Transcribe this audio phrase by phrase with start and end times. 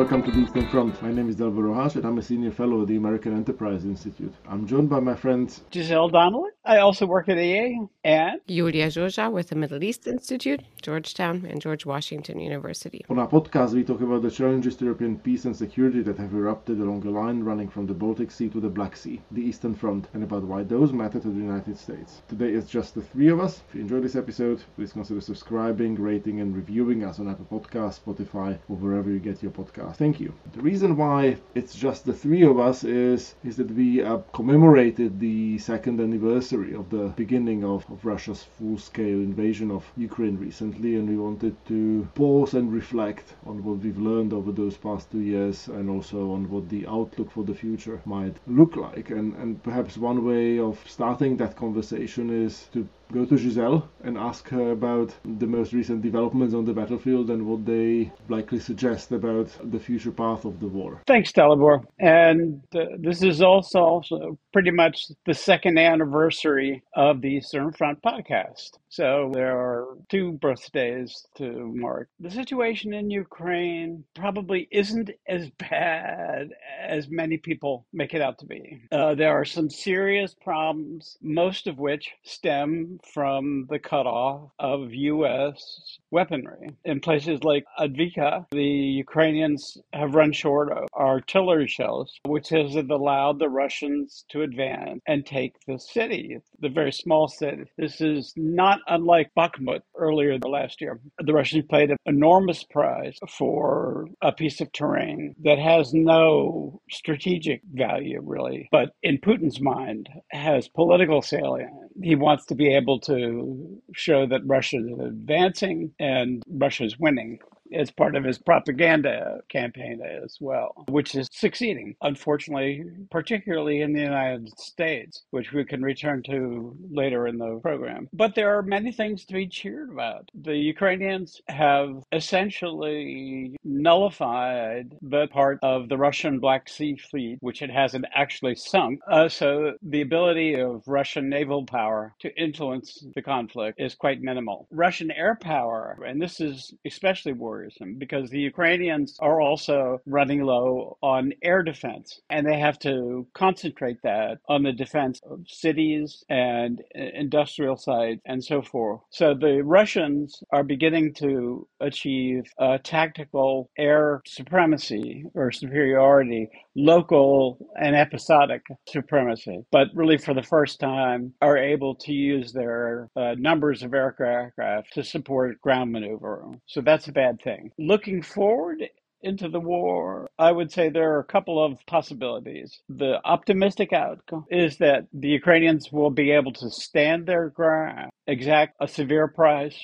[0.00, 1.02] welcome to the Eastern Front.
[1.02, 4.32] My name is Dalibor Rohac and I'm a senior fellow at the American Enterprise Institute.
[4.48, 6.48] I'm joined by my friends Giselle Donnelly.
[6.64, 11.60] I also work at AEI and Iulia Joja with the Middle East Institute, Georgetown, and
[11.60, 13.04] George Washington University.
[13.10, 16.32] On our podcast, we talk about the challenges to European peace and security that have
[16.32, 19.74] erupted along a line running from the Baltic Sea to the Black Sea, the Eastern
[19.74, 22.22] Front, and about why those matter to the United States.
[22.28, 23.62] Today it's just the three of us.
[23.68, 28.00] If you enjoyed this episode, please consider subscribing, rating, and reviewing us on Apple Podcasts,
[28.00, 29.89] Spotify, or wherever you get your podcast.
[29.92, 30.32] Thank you.
[30.52, 35.20] The reason why it's just the three of us is is that we uh, commemorated
[35.20, 41.08] the second anniversary of the beginning of, of Russia's full-scale invasion of Ukraine recently, and
[41.08, 45.68] we wanted to pause and reflect on what we've learned over those past two years,
[45.68, 49.10] and also on what the outlook for the future might look like.
[49.10, 54.16] And and perhaps one way of starting that conversation is to go to Giselle and
[54.16, 59.10] ask her about the most recent developments on the battlefield and what they likely suggest
[59.10, 61.02] about the future path of the war.
[61.06, 61.84] Thanks, Dalibor.
[61.98, 68.02] And uh, this is also, also pretty much the second anniversary of the Eastern Front
[68.02, 68.78] podcast.
[68.90, 72.08] So there are two birthdays to mark.
[72.18, 76.48] The situation in Ukraine probably isn't as bad
[76.80, 78.82] as many people make it out to be.
[78.90, 85.98] Uh, there are some serious problems, most of which stem from the cutoff of U.S.
[86.10, 86.70] weaponry.
[86.84, 93.38] In places like Avdiivka, the Ukrainians have run short of artillery shells, which has allowed
[93.38, 97.64] the Russians to advance and take the city, the very small city.
[97.76, 101.00] This is not unlike Bakhmut earlier last year.
[101.18, 107.62] The Russians paid an enormous price for a piece of terrain that has no strategic
[107.72, 111.74] value, really, but in Putin's mind has political salience.
[112.02, 117.38] He wants to be able to show that Russia is advancing and Russia is winning
[117.72, 124.00] as part of his propaganda campaign as well, which is succeeding, unfortunately, particularly in the
[124.00, 128.08] United States, which we can return to later in the program.
[128.12, 130.28] But there are many things to be cheered about.
[130.34, 137.70] The Ukrainians have essentially nullified the part of the Russian Black Sea Fleet, which it
[137.70, 139.00] hasn't actually sunk.
[139.10, 144.66] Uh, so the ability of Russian naval power to influence the conflict is quite minimal.
[144.70, 150.42] Russian air power, and this is especially worrisome worrisome because the Ukrainians are also running
[150.42, 156.24] low on air defense and they have to concentrate that on the defense of cities
[156.28, 159.00] and uh, industrial sites and so forth.
[159.10, 167.96] So the Russians are beginning to achieve a tactical air supremacy or superiority, local and
[167.96, 173.82] episodic supremacy, but really for the first time are able to use their uh, numbers
[173.82, 176.44] of aircraft to support ground maneuver.
[176.66, 177.70] So that's a bad thing thing.
[177.78, 178.82] Looking forward,
[179.22, 182.80] into the war, I would say there are a couple of possibilities.
[182.88, 188.76] The optimistic outcome is that the Ukrainians will be able to stand their ground, exact
[188.80, 189.76] a severe price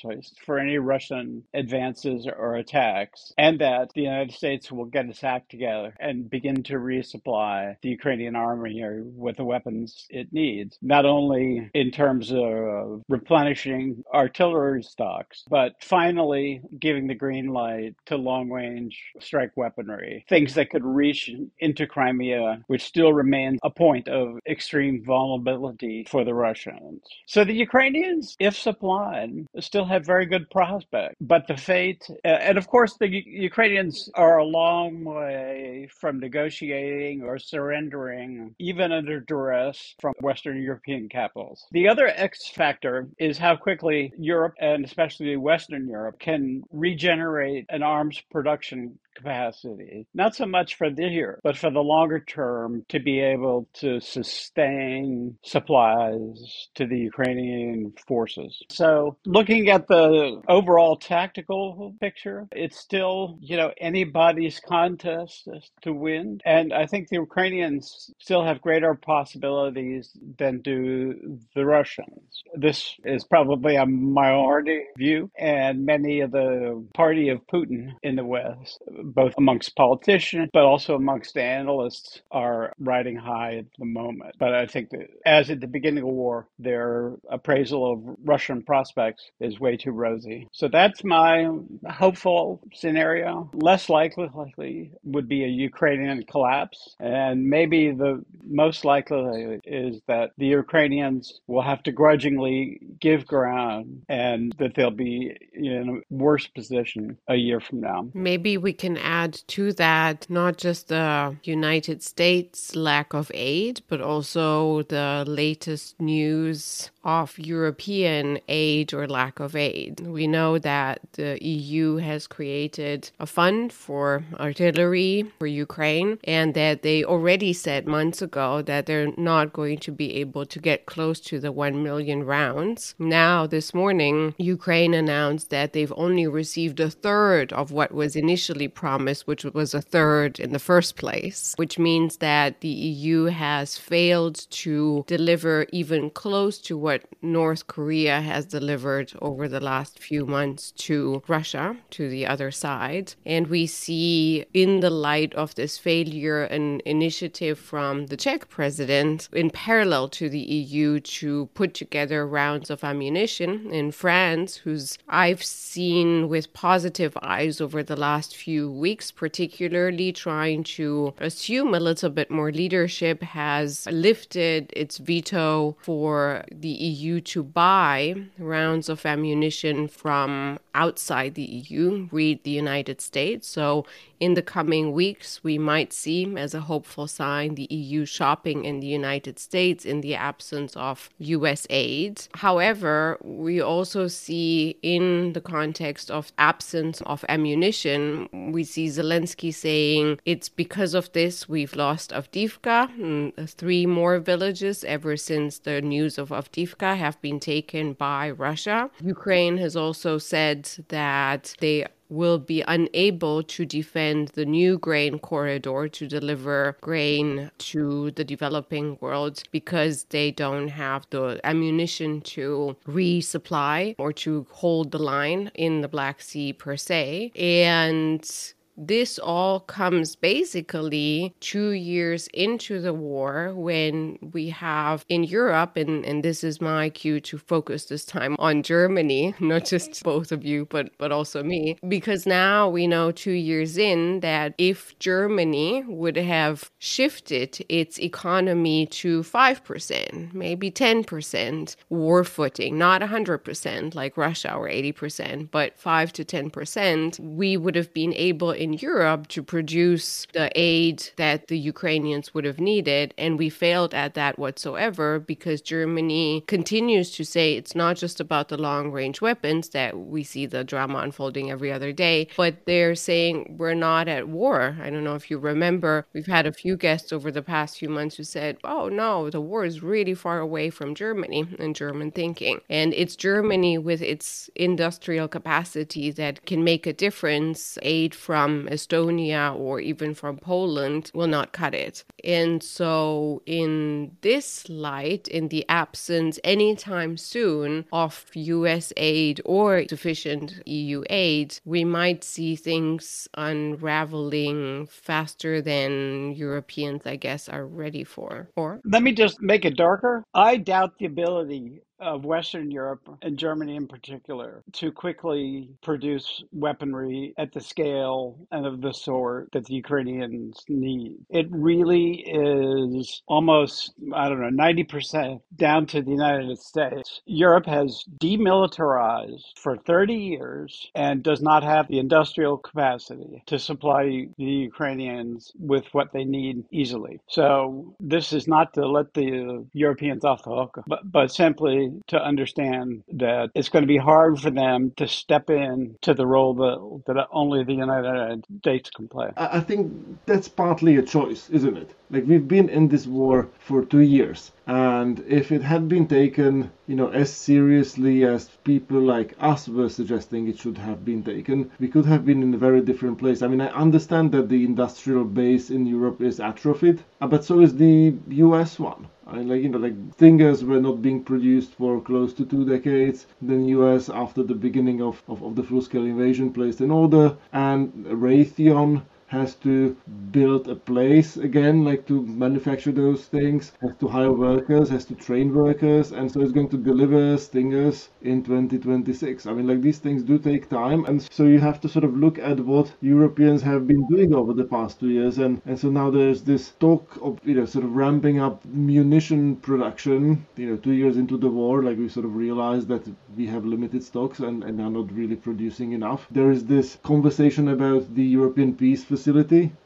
[0.45, 5.49] for any Russian advances or attacks, and that the United States will get its act
[5.51, 8.81] together and begin to resupply the Ukrainian army
[9.15, 16.61] with the weapons it needs, not only in terms of replenishing artillery stocks, but finally
[16.79, 21.29] giving the green light to long range strike weaponry, things that could reach
[21.59, 27.01] into Crimea, which still remains a point of extreme vulnerability for the Russians.
[27.25, 31.15] So the Ukrainians, if supplied, still have very good prospects.
[31.21, 33.09] But the fate, uh, and of course, the
[33.51, 41.09] Ukrainians are a long way from negotiating or surrendering, even under duress, from Western European
[41.09, 41.65] capitals.
[41.71, 47.83] The other X factor is how quickly Europe, and especially Western Europe, can regenerate an
[47.83, 52.99] arms production capacity, not so much for this year, but for the longer term to
[52.99, 58.61] be able to sustain supplies to the Ukrainian forces.
[58.69, 65.49] So, looking at the overall tactical picture, it's still, you know, anybody's contest
[65.81, 66.39] to win.
[66.45, 72.43] And I think the Ukrainians still have greater possibilities than do the Russians.
[72.55, 78.25] This is probably a minority view, and many of the party of Putin in the
[78.25, 78.81] West
[79.13, 84.35] both amongst politicians, but also amongst analysts, are riding high at the moment.
[84.39, 88.61] But I think that as at the beginning of the war, their appraisal of Russian
[88.63, 90.47] prospects is way too rosy.
[90.51, 91.49] So that's my
[91.89, 93.49] hopeful scenario.
[93.53, 96.95] Less likely, likely would be a Ukrainian collapse.
[96.99, 104.03] And maybe the most likely is that the Ukrainians will have to grudgingly give ground
[104.09, 108.09] and that they'll be in a worse position a year from now.
[108.13, 114.01] Maybe we can add to that not just the United States lack of aid, but
[114.01, 120.01] also the latest news of European aid or lack of aid.
[120.01, 126.81] We know that the EU has created a fund for artillery for Ukraine and that
[126.81, 131.21] they already said months ago that they're not going to be able to get close
[131.21, 132.93] to the 1 million rounds.
[132.99, 138.67] Now, this morning, Ukraine announced that they've only received a third of what was initially
[138.67, 143.77] promised, which was a third in the first place, which means that the EU has
[143.77, 149.99] failed to deliver even close to what what North Korea has delivered over the last
[149.99, 153.13] few months to Russia, to the other side.
[153.25, 159.29] And we see, in the light of this failure, an initiative from the Czech president
[159.33, 165.43] in parallel to the EU to put together rounds of ammunition in France, whose I've
[165.43, 172.09] seen with positive eyes over the last few weeks, particularly trying to assume a little
[172.09, 179.87] bit more leadership, has lifted its veto for the EU to buy rounds of ammunition
[179.87, 183.47] from outside the EU, read the United States.
[183.47, 183.85] So
[184.19, 188.79] in the coming weeks, we might see, as a hopeful sign, the EU shopping in
[188.79, 192.27] the United States in the absence of US aid.
[192.35, 200.19] However, we also see, in the context of absence of ammunition, we see Zelensky saying
[200.25, 206.17] it's because of this we've lost Avdiivka, mm, three more villages ever since the news
[206.17, 208.89] of Avdiivka have been taken by Russia.
[209.01, 215.87] Ukraine has also said that they will be unable to defend the new grain corridor
[215.87, 223.95] to deliver grain to the developing world because they don't have the ammunition to resupply
[223.97, 227.31] or to hold the line in the Black Sea per se.
[227.35, 235.75] And this all comes basically two years into the war when we have in Europe,
[235.75, 240.31] and, and this is my cue to focus this time on Germany, not just both
[240.31, 244.97] of you, but, but also me, because now we know two years in that if
[244.99, 254.17] Germany would have shifted its economy to 5%, maybe 10% war footing, not 100% like
[254.17, 259.27] Russia or 80%, but 5 to 10%, we would have been able in in Europe
[259.29, 263.13] to produce the aid that the Ukrainians would have needed.
[263.17, 268.49] And we failed at that whatsoever because Germany continues to say it's not just about
[268.49, 272.95] the long range weapons that we see the drama unfolding every other day, but they're
[272.95, 274.77] saying we're not at war.
[274.81, 277.89] I don't know if you remember, we've had a few guests over the past few
[277.89, 282.11] months who said, oh no, the war is really far away from Germany and German
[282.11, 282.59] thinking.
[282.69, 287.77] And it's Germany with its industrial capacity that can make a difference.
[287.81, 292.03] Aid from Estonia or even from Poland will not cut it.
[292.27, 300.61] And so, in this light, in the absence anytime soon of US aid or sufficient
[300.65, 308.49] EU aid, we might see things unraveling faster than Europeans, I guess, are ready for.
[308.57, 310.25] Or let me just make it darker.
[310.33, 317.33] I doubt the ability of Western Europe and Germany in particular to quickly produce weaponry
[317.37, 321.17] at the scale and of the sort that the Ukrainians need.
[321.29, 327.21] It really is almost, I don't know, 90% down to the United States.
[327.25, 334.27] Europe has demilitarized for 30 years and does not have the industrial capacity to supply
[334.37, 337.19] the Ukrainians with what they need easily.
[337.27, 342.17] So this is not to let the Europeans off the hook, but, but simply to
[342.17, 346.53] understand that it's going to be hard for them to step in to the role
[346.53, 349.29] that, that only the United States can play.
[349.37, 349.93] I think
[350.25, 351.91] that's partly a choice, isn't it?
[352.09, 356.71] Like we've been in this war for two years, and if it had been taken,
[356.87, 361.69] you know, as seriously as people like us were suggesting it should have been taken,
[361.81, 363.41] we could have been in a very different place.
[363.41, 367.59] I mean, I understand that the industrial base in Europe is atrophied, uh, but so
[367.59, 368.79] is the U.S.
[368.79, 369.07] one.
[369.29, 373.27] I like you know like Stingers were not being produced for close to two decades.
[373.41, 377.35] Then US after the beginning of, of, of the full scale invasion placed an order
[377.51, 379.95] and Raytheon has to
[380.31, 385.15] build a place again, like to manufacture those things, has to hire workers, has to
[385.15, 389.45] train workers, and so it's going to deliver stingers in 2026.
[389.45, 392.15] I mean, like these things do take time, and so you have to sort of
[392.17, 395.89] look at what Europeans have been doing over the past two years, and, and so
[395.89, 400.45] now there's this talk of you know sort of ramping up munition production.
[400.55, 403.65] You know, two years into the war, like we sort of realized that we have
[403.65, 406.27] limited stocks and, and are not really producing enough.
[406.31, 409.16] There is this conversation about the European Peace Facility,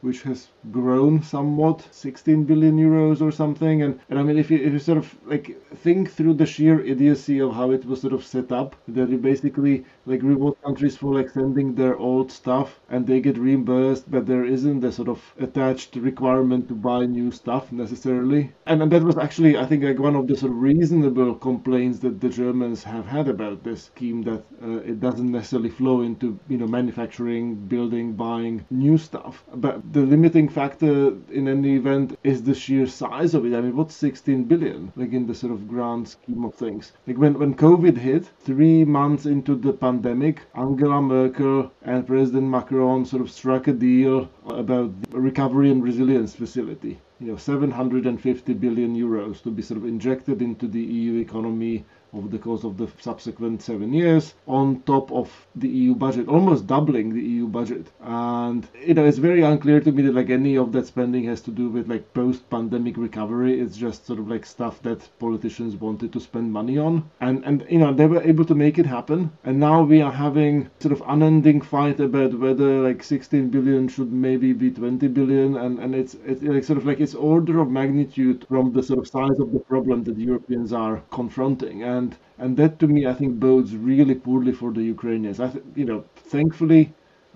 [0.01, 3.81] which has grown somewhat, 16 billion euros or something.
[3.83, 6.79] And, and I mean, if you, if you sort of like think through the sheer
[6.81, 10.97] idiocy of how it was sort of set up, that you basically like reward countries
[10.97, 15.09] for like sending their old stuff and they get reimbursed, but there isn't a sort
[15.09, 18.51] of attached requirement to buy new stuff necessarily.
[18.65, 21.99] And, and that was actually, I think, like one of the sort of reasonable complaints
[21.99, 26.39] that the Germans have had about this scheme that uh, it doesn't necessarily flow into
[26.47, 29.43] you know manufacturing, building, buying new stuff.
[29.53, 33.55] But the limiting factor in any event is the sheer size of it.
[33.55, 34.91] I mean, what's 16 billion?
[34.95, 36.91] Like in the sort of grand scheme of things.
[37.07, 43.03] Like when when COVID hit, three months into the pandemic, Angela Merkel and President Macron
[43.05, 47.01] sort of struck a deal about the recovery and resilience facility.
[47.19, 51.83] You know 750 billion euros to be sort of injected into the EU economy
[52.13, 56.67] over the course of the subsequent seven years on top of the EU budget, almost
[56.67, 57.87] doubling the EU budget.
[58.01, 61.41] And you know, it's very unclear to me that like any of that spending has
[61.41, 63.59] to do with like post-pandemic recovery.
[63.59, 67.65] It's just sort of like stuff that politicians wanted to spend money on, and and
[67.69, 69.31] you know they were able to make it happen.
[69.43, 74.11] And now we are having sort of unending fight about whether like 16 billion should
[74.11, 77.69] maybe be 20 billion, and and it's it's like sort of like it's order of
[77.69, 81.83] magnitude from the sort of size of the problem that Europeans are confronting.
[81.83, 85.39] And and and that to me I think bodes really poorly for the Ukrainians.
[85.39, 86.03] I th- you know
[86.35, 86.83] thankfully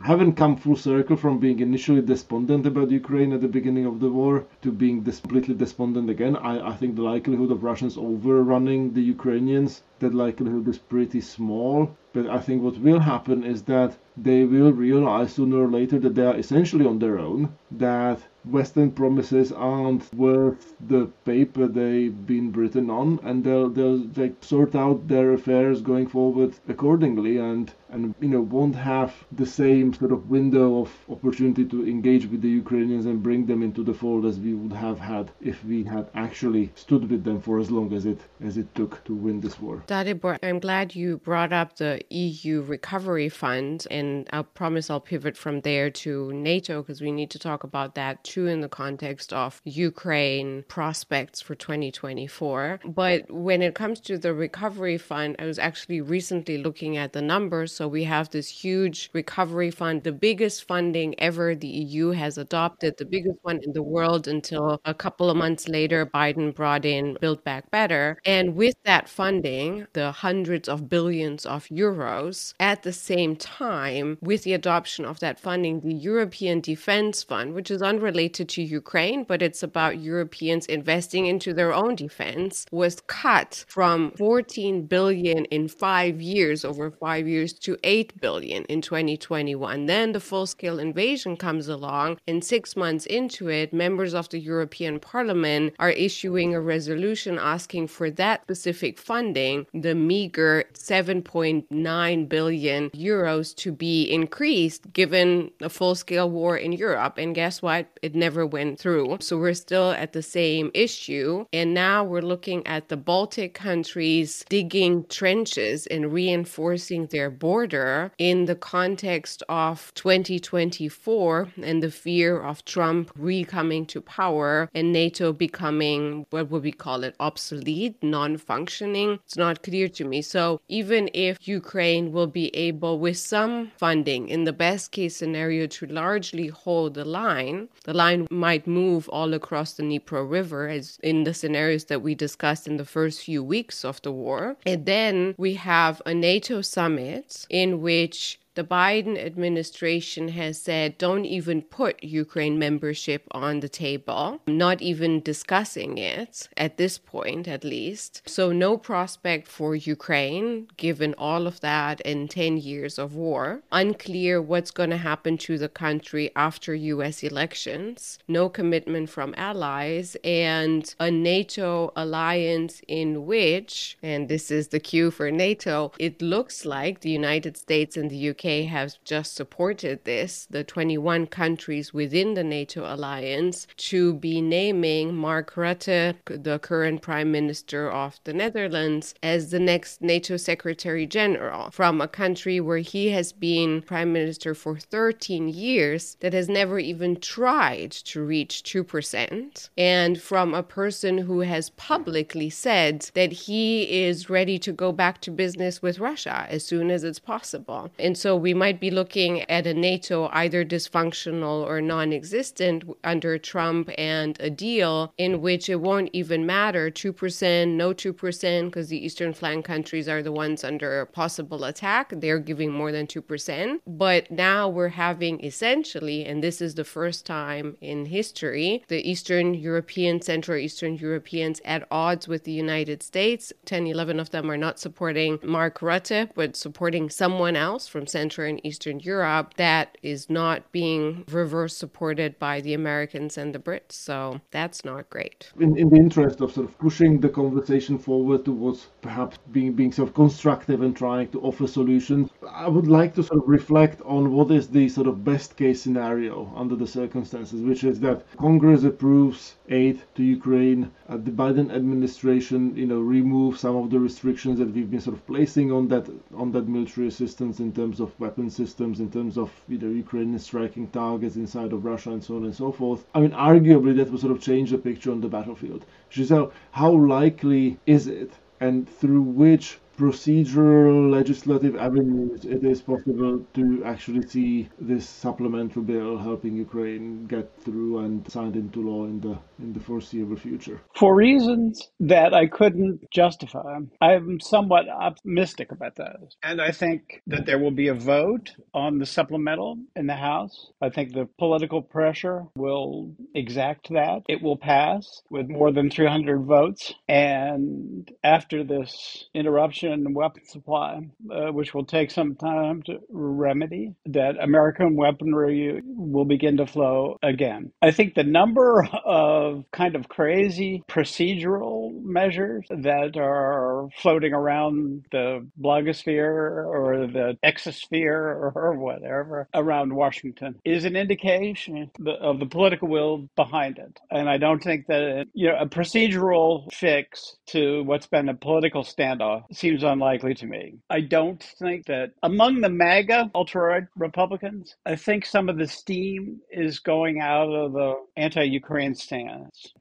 [0.04, 4.02] I haven't come full circle from being initially despondent about Ukraine at the beginning of
[4.02, 6.36] the war to being completely despondent again.
[6.36, 11.96] I, I think the likelihood of Russians overrunning the Ukrainians, that likelihood is pretty small.
[12.12, 16.16] But I think what will happen is that they will realize sooner or later that
[16.16, 22.52] they are essentially on their own, that Western promises aren't worth the paper they've been
[22.52, 28.14] written on, and they'll they'll like sort out their affairs going forward accordingly, and and
[28.20, 32.50] you know won't have the same sort of window of opportunity to engage with the
[32.50, 36.10] Ukrainians and bring them into the fold as we would have had if we had
[36.14, 39.60] actually stood with them for as long as it as it took to win this
[39.60, 39.84] war.
[39.88, 45.38] Dalibor, I'm glad you brought up the EU Recovery Fund, and I promise I'll pivot
[45.38, 49.32] from there to NATO because we need to talk about that too in the context
[49.32, 52.82] of Ukraine prospects for 2024.
[52.84, 57.22] But when it comes to the recovery fund, I was actually recently looking at the
[57.22, 57.72] numbers.
[57.72, 62.98] So we have this huge recovery fund, the biggest funding ever the EU has adopted,
[62.98, 67.18] the biggest one in the world until a couple of months later, Biden brought in
[67.22, 68.20] Build Back Better.
[68.26, 74.44] And with that funding, the hundreds of billions of euros, at the same time, with
[74.44, 79.24] the adoption of that funding, the European Defense Fund, which is unrelated related to Ukraine,
[79.24, 85.68] but it's about Europeans investing into their own defense, was cut from 14 billion in
[85.68, 89.86] five years, over five years, to 8 billion in 2021.
[89.86, 94.40] Then the full scale invasion comes along, and six months into it, members of the
[94.40, 102.90] European Parliament are issuing a resolution asking for that specific funding, the meager 7.9 billion
[102.90, 107.20] euros, to be increased given a full scale war in Europe.
[107.20, 107.86] And guess what?
[108.02, 109.18] It never went through.
[109.22, 111.46] So we're still at the same issue.
[111.54, 118.46] And now we're looking at the Baltic countries digging trenches and reinforcing their border in
[118.46, 125.34] the context of 2024 and the fear of Trump re coming to power and NATO
[125.34, 129.20] becoming, what would we call it, obsolete, non functioning.
[129.26, 130.22] It's not clear to me.
[130.22, 135.68] So even if Ukraine will be able, with some funding, in the best case scenario,
[135.68, 140.98] to largely hold the line, the line might move all across the Dnipro River, as
[141.04, 144.58] in the scenarios that we discussed in the first few weeks of the war.
[144.66, 151.26] And then we have a NATO summit in which the Biden administration has said don't
[151.26, 157.64] even put Ukraine membership on the table, not even discussing it at this point, at
[157.64, 158.22] least.
[158.26, 163.62] So, no prospect for Ukraine, given all of that in 10 years of war.
[163.72, 168.20] Unclear what's going to happen to the country after US elections.
[168.28, 175.12] No commitment from allies, and a NATO alliance in which, and this is the cue
[175.12, 180.46] for NATO, it looks like the United States and the UK Have just supported this,
[180.48, 187.32] the 21 countries within the NATO alliance, to be naming Mark Rutte, the current Prime
[187.32, 193.10] Minister of the Netherlands, as the next NATO Secretary General from a country where he
[193.10, 199.70] has been Prime Minister for 13 years that has never even tried to reach 2%,
[199.76, 205.20] and from a person who has publicly said that he is ready to go back
[205.22, 207.90] to business with Russia as soon as it's possible.
[207.98, 213.38] And so we might be looking at a NATO either dysfunctional or non existent under
[213.38, 219.06] Trump and a deal in which it won't even matter 2%, no 2%, because the
[219.06, 222.14] Eastern flank countries are the ones under possible attack.
[222.16, 223.80] They're giving more than 2%.
[223.88, 229.54] But now we're having essentially, and this is the first time in history, the Eastern
[229.54, 233.54] European, Central Eastern Europeans at odds with the United States.
[233.66, 238.50] 10, 11 of them are not supporting Mark Rutte, but supporting someone else from Central
[238.50, 243.92] and Eastern Europe that is not being reverse supported by the Americans and the Brits.
[243.92, 245.52] So that's not great.
[245.60, 249.92] In, in the interest of sort of pushing the conversation forward towards perhaps being being
[249.92, 254.02] sort of constructive and trying to offer solutions, I would like to sort of reflect
[254.02, 258.26] on what is the sort of best case scenario under the circumstances, which is that
[258.38, 264.00] Congress approves aid to Ukraine, uh, the Biden administration, you know, remove some of the
[264.00, 268.00] restrictions that we've been sort of placing on that on that military assistance in terms
[268.00, 272.24] of weapon systems, in terms of you know Ukraine striking targets inside of Russia and
[272.24, 273.06] so on and so forth.
[273.14, 275.86] I mean, arguably that will sort of change the picture on the battlefield.
[276.10, 283.82] So, how likely is it, and through which procedural legislative avenues it is possible to
[283.86, 289.38] actually see this supplemental bill helping Ukraine get through and signed into law in the
[289.60, 290.82] in the foreseeable future.
[290.96, 296.18] For reasons that I couldn't justify, I'm somewhat optimistic about that.
[296.44, 300.72] And I think that there will be a vote on the supplemental in the House.
[300.82, 304.24] I think the political pressure will exact that.
[304.28, 306.94] It will pass with more than 300 votes.
[307.08, 313.94] And after this interruption and weapon supply, uh, which will take some time to remedy,
[314.06, 317.72] that American weaponry will begin to flow again.
[317.82, 325.46] I think the number of kind of crazy procedural measures that are floating around the
[325.62, 331.90] blogosphere or the exosphere or whatever around Washington is an indication
[332.22, 334.00] of the political will behind it.
[334.12, 338.84] And I don't think that, you know, a procedural fix to what's been a political
[338.84, 340.76] standoff seems unlikely to me.
[340.90, 346.40] I don't think that among the MAGA ultra Republicans, I think some of the steam
[346.52, 348.96] is going out of the anti Ukraine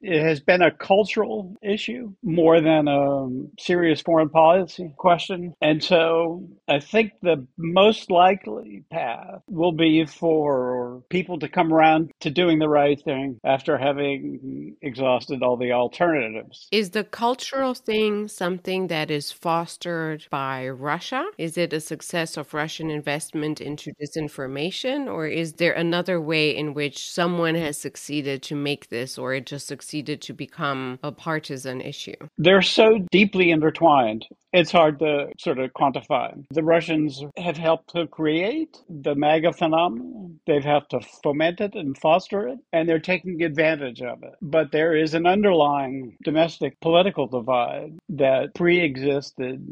[0.01, 3.27] It has been a cultural issue more than a
[3.59, 5.53] serious foreign policy question.
[5.61, 12.11] And so I think the most likely path will be for people to come around
[12.21, 16.67] to doing the right thing after having exhausted all the alternatives.
[16.71, 20.25] Is the cultural thing something that is fostered?
[20.29, 21.25] by Russia?
[21.37, 25.07] Is it a success of Russian investment into disinformation?
[25.07, 29.67] Or is there another way in which someone has succeeded to make this, or just
[29.67, 32.15] succeeded to become a partisan issue?
[32.37, 36.41] They're so deeply intertwined it's hard to sort of quantify.
[36.49, 40.39] The Russians have helped to create the MAGA phenomenon.
[40.47, 44.35] They've helped to foment it and foster it, and they're taking advantage of it.
[44.41, 49.67] But there is an underlying domestic political divide that pre existed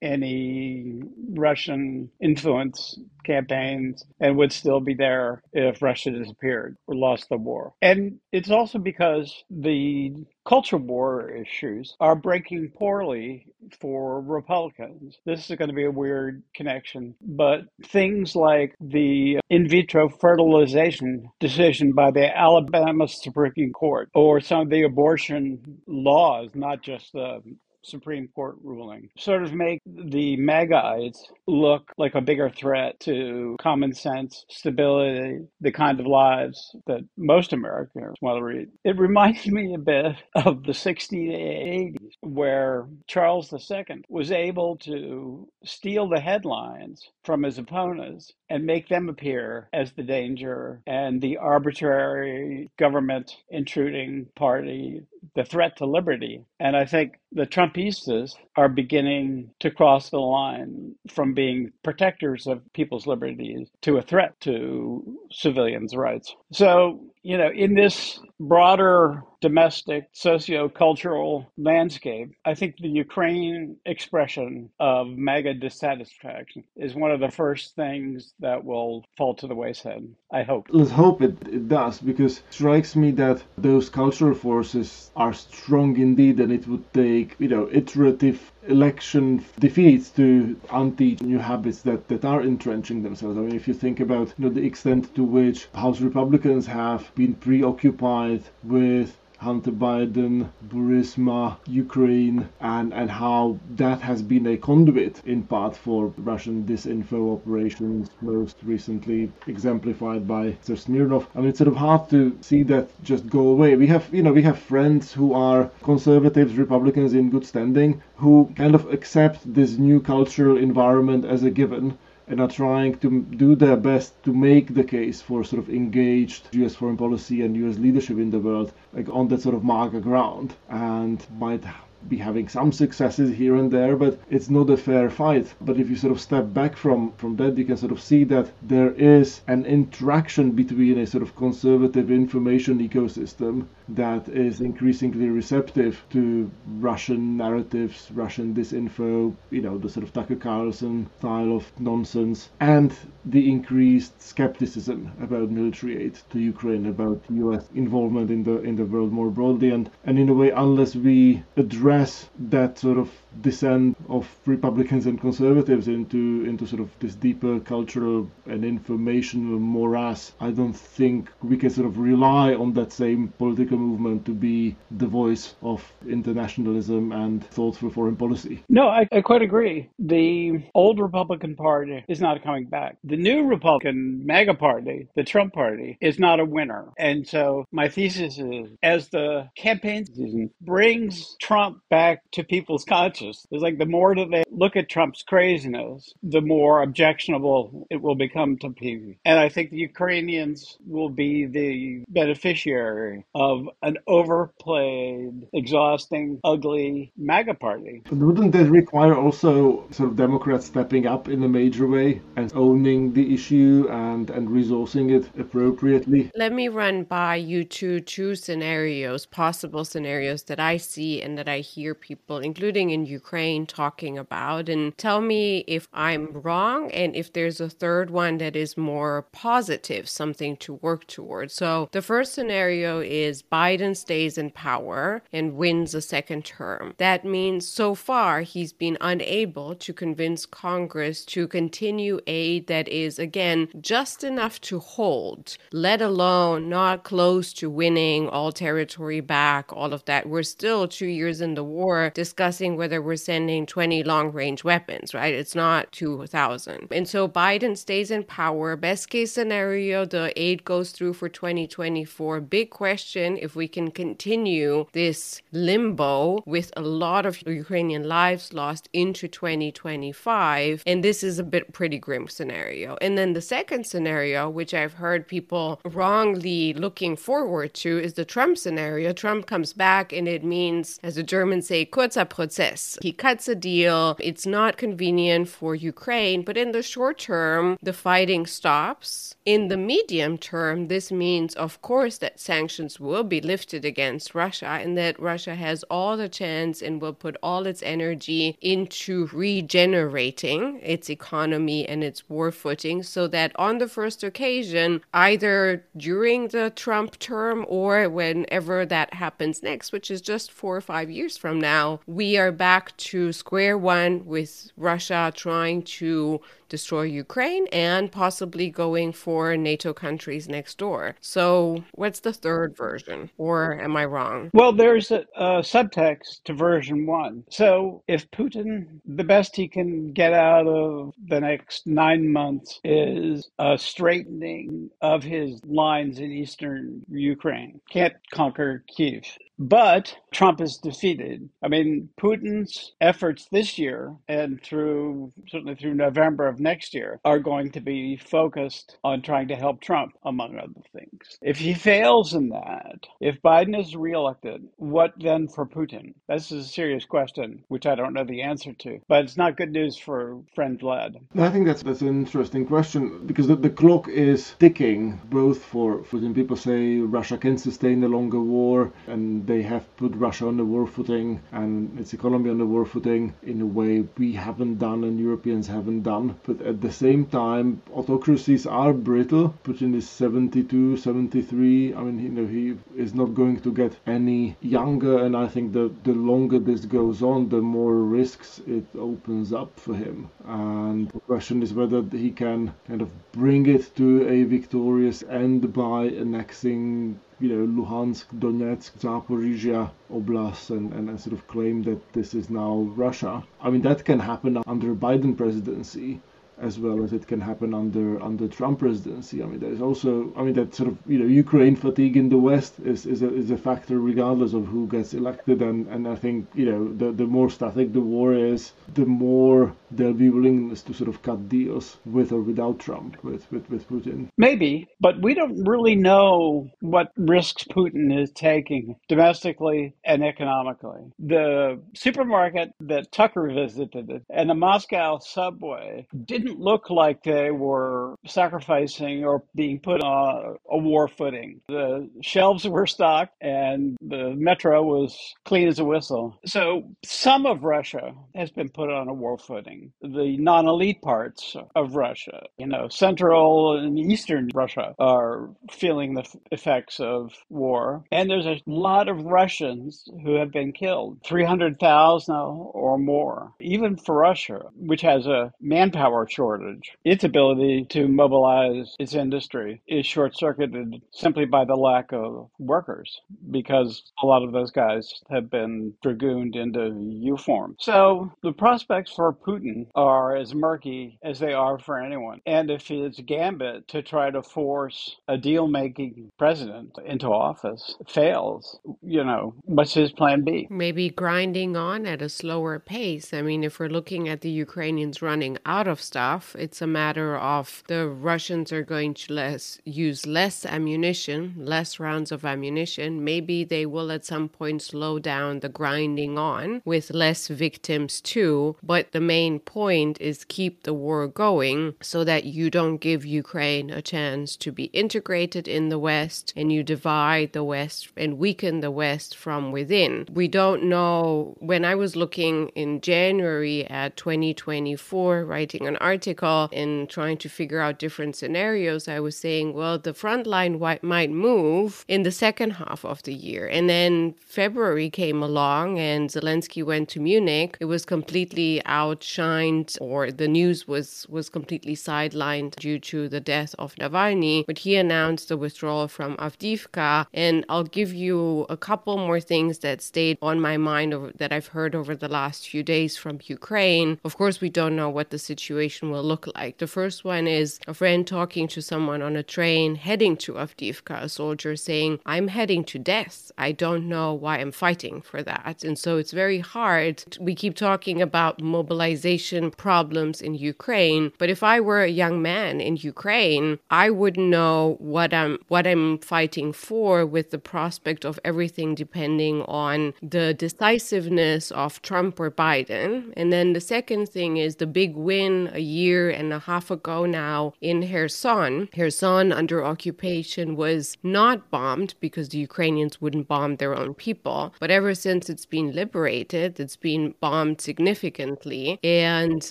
[0.00, 7.36] any Russian influence campaigns and would still be there if Russia disappeared or lost the
[7.36, 7.72] war.
[7.82, 10.14] And it's also because the
[10.48, 13.46] culture war issues are breaking poorly
[13.80, 15.18] for Republicans.
[15.26, 21.28] This is going to be a weird connection, but things like the in vitro fertilization
[21.38, 27.42] decision by the Alabama Supreme Court or some of the abortion laws, not just the
[27.84, 33.92] Supreme Court ruling sort of make the MAGAites look like a bigger threat to common
[33.92, 38.68] sense, stability, the kind of lives that most Americans want to lead.
[38.84, 44.76] It reminds me a bit of the 60s and 80s, where Charles II was able
[44.78, 51.20] to steal the headlines from his opponents and make them appear as the danger and
[51.20, 55.02] the arbitrary government intruding party,
[55.34, 56.44] the threat to liberty.
[56.60, 62.62] And I think the Trumpistas are beginning to cross the line from being protectors of
[62.72, 66.34] people's liberties to a threat to civilians' rights.
[66.52, 75.06] So, you know, in this broader domestic socio-cultural landscape, I think the Ukraine expression of
[75.08, 80.04] MAGA dissatisfaction is one of the first things that will fall to the wayside.
[80.32, 80.66] I hope.
[80.70, 85.96] Let's hope it, it does, because it strikes me that those cultural forces are strong
[85.96, 92.06] indeed, and it would take, you know, iterative election defeats to unteach new habits that,
[92.08, 93.38] that are entrenching themselves.
[93.38, 97.10] I mean, if you think about you know, the extent to which House Republicans have
[97.14, 98.27] been preoccupied
[98.64, 105.76] with Hunter Biden, Burisma, Ukraine, and, and how that has been a conduit in part
[105.76, 111.28] for Russian disinfo operations, most recently exemplified by Sir Smirnov.
[111.36, 113.76] I mean, it's sort of hard to see that just go away.
[113.76, 118.52] We have, you know, we have friends who are conservatives, Republicans in good standing, who
[118.56, 121.96] kind of accept this new cultural environment as a given
[122.28, 126.48] and are trying to do their best to make the case for sort of engaged
[126.52, 130.00] US foreign policy and US leadership in the world, like on that sort of MAGA
[130.00, 131.64] ground, and might
[132.08, 135.52] be having some successes here and there, but it's not a fair fight.
[135.60, 138.24] But if you sort of step back from from that, you can sort of see
[138.24, 145.28] that there is an interaction between a sort of conservative information ecosystem that is increasingly
[145.28, 151.72] receptive to Russian narratives, Russian disinfo, you know, the sort of Tucker Carlson style of
[151.80, 157.68] nonsense, and the increased skepticism about military aid to Ukraine, about U.S.
[157.74, 161.42] involvement in the in the world more broadly, and and in a way, unless we
[161.56, 167.60] address that sort of descent of Republicans and conservatives into into sort of this deeper
[167.60, 173.28] cultural and informational morass, I don't think we can sort of rely on that same
[173.38, 178.62] political movement to be the voice of internationalism and thoughtful foreign policy.
[178.68, 179.90] No, I, I quite agree.
[179.98, 182.96] The old Republican Party is not coming back.
[183.04, 186.86] The new Republican MAGA Party, the Trump Party, is not a winner.
[186.98, 193.27] And so my thesis is as the campaign season brings Trump back to people's conscience,
[193.50, 198.14] it's like the more that they look at Trump's craziness, the more objectionable it will
[198.14, 199.14] become to people.
[199.24, 207.54] And I think the Ukrainians will be the beneficiary of an overplayed, exhausting, ugly MAGA
[207.54, 208.02] party.
[208.04, 212.52] But wouldn't that require also sort of Democrats stepping up in a major way and
[212.54, 216.30] owning the issue and, and resourcing it appropriately?
[216.34, 221.48] Let me run by you two two scenarios, possible scenarios that I see and that
[221.48, 224.68] I hear people, including in Ukraine, talking about.
[224.68, 229.22] And tell me if I'm wrong and if there's a third one that is more
[229.32, 231.54] positive, something to work towards.
[231.54, 236.94] So the first scenario is Biden stays in power and wins a second term.
[236.98, 243.18] That means so far he's been unable to convince Congress to continue aid that is,
[243.18, 249.92] again, just enough to hold, let alone not close to winning all territory back, all
[249.92, 250.28] of that.
[250.28, 255.14] We're still two years in the war discussing whether we're sending 20 long range weapons,
[255.14, 255.34] right?
[255.34, 256.88] It's not 2,000.
[256.90, 258.76] And so Biden stays in power.
[258.76, 262.40] Best case scenario, the aid goes through for 2024.
[262.40, 268.88] Big question if we can continue this limbo with a lot of Ukrainian lives lost
[268.92, 270.82] into 2025.
[270.86, 272.96] And this is a bit pretty grim scenario.
[273.00, 278.24] And then the second scenario, which I've heard people wrongly looking forward to, is the
[278.24, 279.12] Trump scenario.
[279.12, 282.87] Trump comes back and it means, as the Germans say, kurzer Prozess.
[283.02, 284.16] He cuts a deal.
[284.20, 289.34] It's not convenient for Ukraine, but in the short term, the fighting stops.
[289.44, 294.78] In the medium term, this means, of course, that sanctions will be lifted against Russia
[294.82, 300.80] and that Russia has all the chance and will put all its energy into regenerating
[300.82, 306.70] its economy and its war footing so that on the first occasion, either during the
[306.76, 311.60] Trump term or whenever that happens next, which is just four or five years from
[311.60, 318.70] now, we are back to square one with Russia trying to destroy Ukraine and possibly
[318.70, 321.16] going for NATO countries next door.
[321.20, 323.30] So, what's the third version?
[323.38, 324.50] Or am I wrong?
[324.52, 327.44] Well, there's a, a, subtext to version one.
[327.50, 333.48] So, if Putin, the best he can get out of the next nine months is
[333.58, 339.24] a straightening of his lines in eastern Ukraine, can't conquer Kiev
[339.58, 341.48] But Trump is defeated.
[341.62, 347.38] I mean, Putin's efforts this year and through certainly through November of next year are
[347.38, 351.38] going to be focused on trying to help Trump, among other things.
[351.42, 356.14] If he fails in that, if Biden is reelected, what then for Putin?
[356.28, 359.00] This is a serious question, which I don't know the answer to.
[359.08, 361.16] But it's not good news for friend Vlad.
[361.36, 365.98] I think that's that's an interesting question because the, the clock is ticking both for
[365.98, 366.34] Putin.
[366.34, 370.64] People say Russia can sustain a longer war and they have put Russia on the
[370.64, 375.04] war footing and its economy on the war footing in a way we haven't done
[375.04, 376.36] and Europeans haven't done.
[376.44, 379.54] But at the same time, autocracies are brittle.
[379.64, 381.94] Putin is 72, 73.
[381.94, 385.72] I mean, you know, he is not going to get any younger, and I think
[385.72, 390.28] the the longer this goes on, the more risks it opens up for him.
[390.44, 395.72] And the question is whether he can kind of bring it to a victorious end
[395.72, 402.12] by annexing you know, Luhansk, Donetsk, Zaporizhia Oblast and, and, and sort of claim that
[402.12, 403.44] this is now Russia.
[403.60, 406.20] I mean, that can happen under Biden presidency
[406.60, 409.42] as well as it can happen under under Trump presidency.
[409.42, 412.38] I mean, there's also, I mean, that sort of you know Ukraine fatigue in the
[412.38, 416.16] West is is a, is a factor regardless of who gets elected, and and I
[416.16, 420.82] think you know the the more static the war is, the more there'll be willingness
[420.82, 424.28] to sort of cut deals with or without Trump with with with Putin.
[424.36, 431.02] Maybe, but we don't really know what risks Putin is taking domestically and economically.
[431.18, 438.16] The supermarket that Tucker visited and the Moscow subway didn't didn't look like they were
[438.26, 441.60] sacrificing or being put on a war footing.
[441.68, 446.38] The shelves were stocked and the metro was clean as a whistle.
[446.46, 449.92] So some of Russia has been put on a war footing.
[450.00, 456.24] The non elite parts of Russia, you know, central and eastern Russia are feeling the
[456.50, 458.04] effects of war.
[458.10, 464.16] And there's a lot of Russians who have been killed 300,000 or more, even for
[464.16, 466.92] Russia, which has a manpower shortage.
[467.04, 473.20] Its ability to mobilize its industry is short circuited simply by the lack of workers
[473.50, 477.74] because a lot of those guys have been dragooned into U form.
[477.80, 482.40] So the prospects for Putin are as murky as they are for anyone.
[482.46, 488.78] And if his gambit to try to force a deal making president into office fails,
[489.08, 490.66] you know, what's his plan B?
[490.70, 493.32] Maybe grinding on at a slower pace.
[493.32, 496.54] I mean, if we're looking at the Ukrainians running out of stuff.
[496.58, 502.32] It's a matter of the Russians are going to less use less ammunition, less rounds
[502.32, 503.24] of ammunition.
[503.24, 508.76] Maybe they will at some point slow down the grinding on with less victims too.
[508.82, 513.90] But the main point is keep the war going so that you don't give Ukraine
[513.90, 518.80] a chance to be integrated in the West and you divide the West and weaken
[518.80, 520.26] the West from within.
[520.40, 521.56] We don't know.
[521.70, 527.80] When I was looking in January at 2024, writing an article, in trying to figure
[527.84, 532.70] out different scenarios, I was saying, well, the front line might move in the second
[532.80, 533.64] half of the year.
[533.76, 537.76] And then February came along and Zelensky went to Munich.
[537.80, 543.74] It was completely outshined, or the news was, was completely sidelined due to the death
[543.78, 544.66] of Navalny.
[544.66, 547.26] But he announced the withdrawal from Avdiivka.
[547.32, 551.52] And I'll give you a couple more things that stayed on my mind over, that
[551.52, 554.18] I've heard over the last few days from Ukraine.
[554.24, 556.78] Of course, we don't know what the situation will look like.
[556.78, 561.16] The first one is a friend talking to someone on a train heading to Avdiivka,
[561.22, 563.52] a soldier saying, I'm heading to death.
[563.58, 565.84] I don't know why I'm fighting for that.
[565.84, 567.36] And so it's very hard.
[567.38, 572.80] We keep talking about mobilization problems in Ukraine, but if I were a young man
[572.80, 578.40] in Ukraine, I wouldn't know what I'm what I'm fighting for with the prospect of
[578.50, 583.32] everything depending on the decisiveness of Trump or Biden.
[583.36, 587.26] And then the second thing is the big win a year and a half ago
[587.26, 588.88] now in Kherson.
[588.94, 594.74] Kherson, under occupation, was not bombed because the Ukrainians wouldn't bomb their own people.
[594.80, 598.98] But ever since it's been liberated, it's been bombed significantly.
[599.02, 599.70] And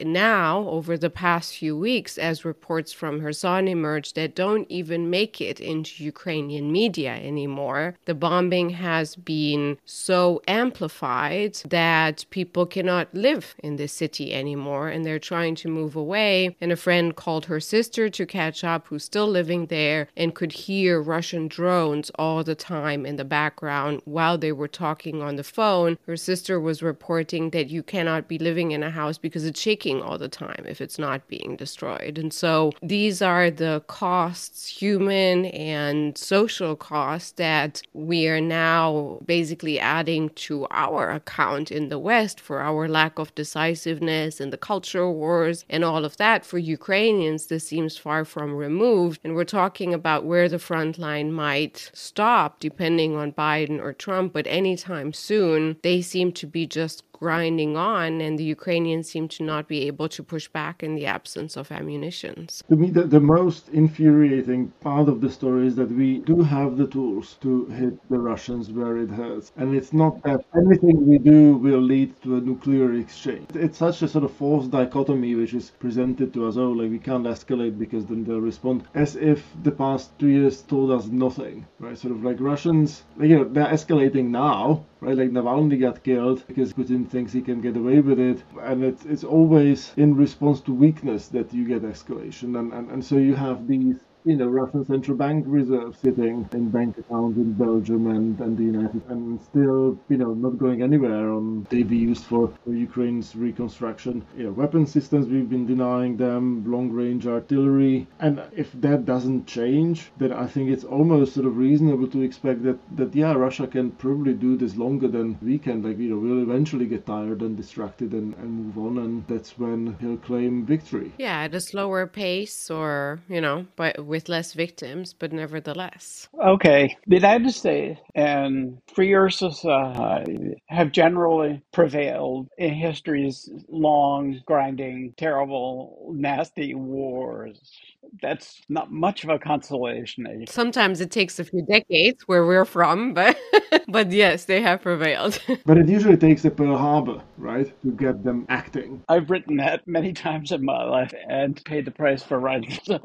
[0.00, 5.40] now, over the past few weeks, as reports from Kherson emerge that don't even make
[5.40, 13.54] it into Ukrainian media anymore, the bombing has been so amplified that people cannot live
[13.62, 17.60] in the city anymore and they're trying to move away, and a friend called her
[17.60, 22.54] sister to catch up who's still living there and could hear Russian drones all the
[22.54, 25.98] time in the background while they were talking on the phone.
[26.06, 30.02] Her sister was reporting that you cannot be living in a house because it's shaking
[30.02, 32.18] all the time if it's not being destroyed.
[32.18, 38.69] And so these are the costs, human and social costs, that we are now
[39.24, 44.58] basically adding to our account in the West for our lack of decisiveness and the
[44.58, 46.44] culture wars and all of that.
[46.44, 49.20] For Ukrainians, this seems far from removed.
[49.24, 54.32] And we're talking about where the front line might stop depending on Biden or Trump,
[54.32, 59.42] but anytime soon, they seem to be just grinding on, and the Ukrainians seem to
[59.42, 62.64] not be able to push back in the absence of ammunitions.
[62.70, 66.78] To me, the, the most infuriating part of the story is that we do have
[66.78, 69.52] the tools to hit the Russians where it hurts.
[69.56, 73.46] And it's not that anything we do will lead to a nuclear exchange.
[73.54, 76.98] It's such a sort of false dichotomy which is presented to us oh, like we
[76.98, 81.66] can't escalate because then they'll respond, as if the past two years told us nothing,
[81.78, 81.98] right?
[81.98, 85.16] Sort of like Russians, you know, they're escalating now, right?
[85.16, 89.04] Like Navalny got killed because Putin thinks he can get away with it, and it's
[89.04, 93.34] it's always in response to weakness that you get escalation, and and, and so you
[93.34, 98.38] have these you know, Russian central bank reserves sitting in bank accounts in Belgium and,
[98.40, 102.52] and the United and still, you know, not going anywhere on they be used for,
[102.64, 104.24] for Ukraine's reconstruction.
[104.36, 108.06] You know, weapon systems we've been denying them, long range artillery.
[108.18, 112.62] And if that doesn't change, then I think it's almost sort of reasonable to expect
[112.64, 115.82] that, that yeah, Russia can probably do this longer than we can.
[115.82, 119.58] Like, you know, we'll eventually get tired and distracted and, and move on and that's
[119.58, 121.12] when he'll claim victory.
[121.18, 126.28] Yeah, at a slower pace or, you know, but with less victims, but nevertheless.
[126.44, 126.94] Okay.
[127.06, 136.74] The United States and freer society have generally prevailed in history's long, grinding, terrible, nasty
[136.74, 137.58] wars.
[138.22, 140.26] That's not much of a consolation.
[140.26, 140.44] Eh?
[140.48, 143.38] Sometimes it takes a few decades where we're from, but
[143.88, 145.40] but yes, they have prevailed.
[145.64, 149.02] but it usually takes a Pearl Harbor, right, to get them acting.
[149.08, 152.78] I've written that many times in my life and paid the price for writing.
[152.84, 152.98] So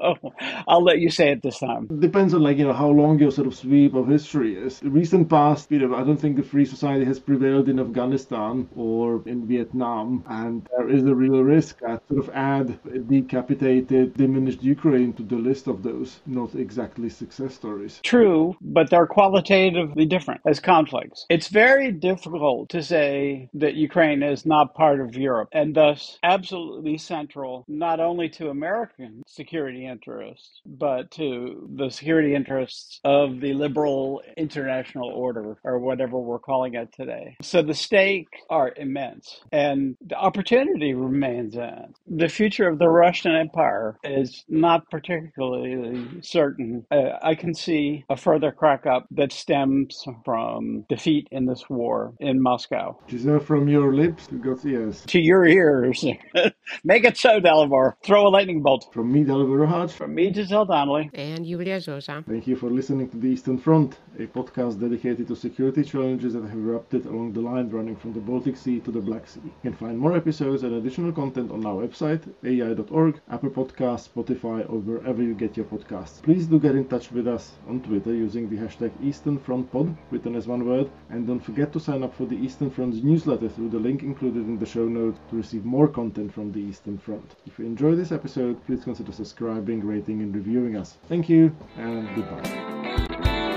[0.68, 1.88] I'll let you say it this time.
[1.90, 4.80] It depends on like you know how long your sort of sweep of history is.
[4.80, 8.68] The recent past, you know, I don't think the free society has prevailed in Afghanistan
[8.76, 14.64] or in Vietnam, and there is a real risk that sort of add decapitated, diminished
[14.64, 18.00] Ukraine to the list of those not exactly success stories.
[18.04, 21.26] True, but they're qualitatively different as conflicts.
[21.30, 26.98] It's very difficult to say that Ukraine is not part of Europe and thus absolutely
[26.98, 34.22] central not only to American security interests, but to the security interests of the liberal
[34.38, 37.36] international order or whatever we're calling it today.
[37.42, 41.94] So the stakes are immense and the opportunity remains in.
[42.08, 46.86] The future of the Russian Empire is not particularly certain.
[46.92, 52.14] Uh, I can see a further crack up that stems from defeat in this war
[52.20, 52.98] in Moscow.
[53.10, 55.02] Giselle, from your lips to God's ears.
[55.08, 56.04] To your ears.
[56.84, 57.94] Make it so, Dalibor.
[58.04, 58.90] Throw a lightning bolt.
[58.94, 59.92] From me, Dalibor Rohac.
[59.92, 61.10] From me, Giselle Donnelly.
[61.14, 62.26] And Iulia Joja.
[62.26, 66.44] Thank you for listening to The Eastern Front, a podcast dedicated to security challenges that
[66.44, 69.42] have erupted along the line running from the Baltic Sea to the Black Sea.
[69.44, 74.62] You can find more episodes and additional content on our website, aei.org, Apple Podcasts, Spotify,
[74.70, 76.22] or wherever you get your podcasts.
[76.22, 80.48] Please do get in touch with us on Twitter using the hashtag EasternFrontPod, written as
[80.48, 83.80] one word, and don't forget to sign up for the Eastern Front's newsletter through the
[83.80, 87.36] link included in the show notes to receive more content from the Eastern Front.
[87.46, 90.98] If you enjoyed this episode, please consider subscribing, rating, and reviewing us.
[91.08, 93.55] Thank you, and goodbye.